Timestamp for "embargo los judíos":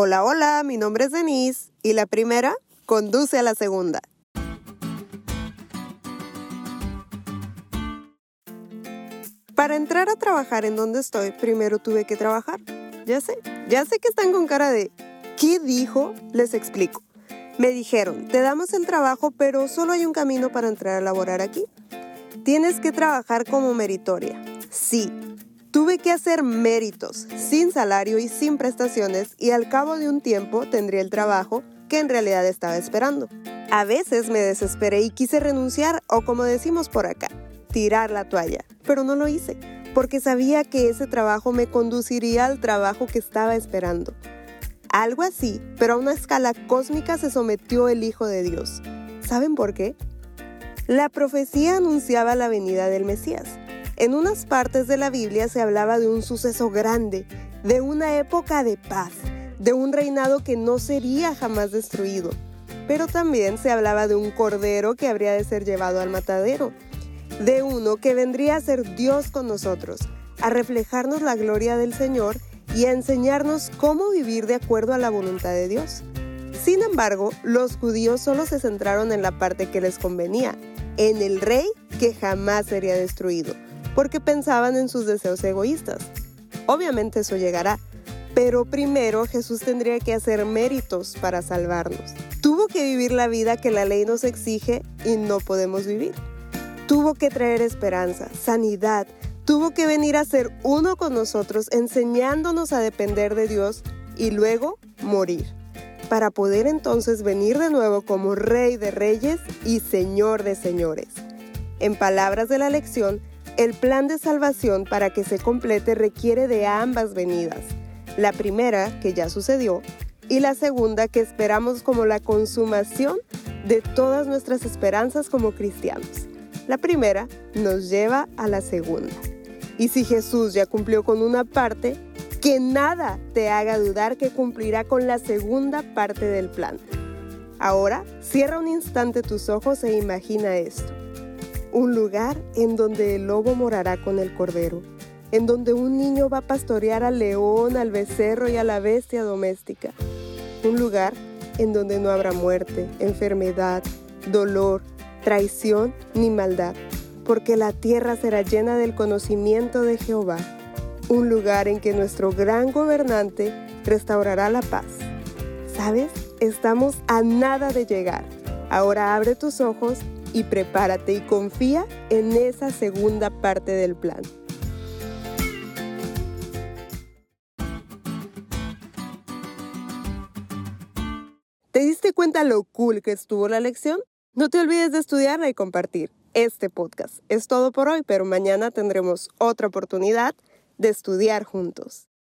76.82-78.20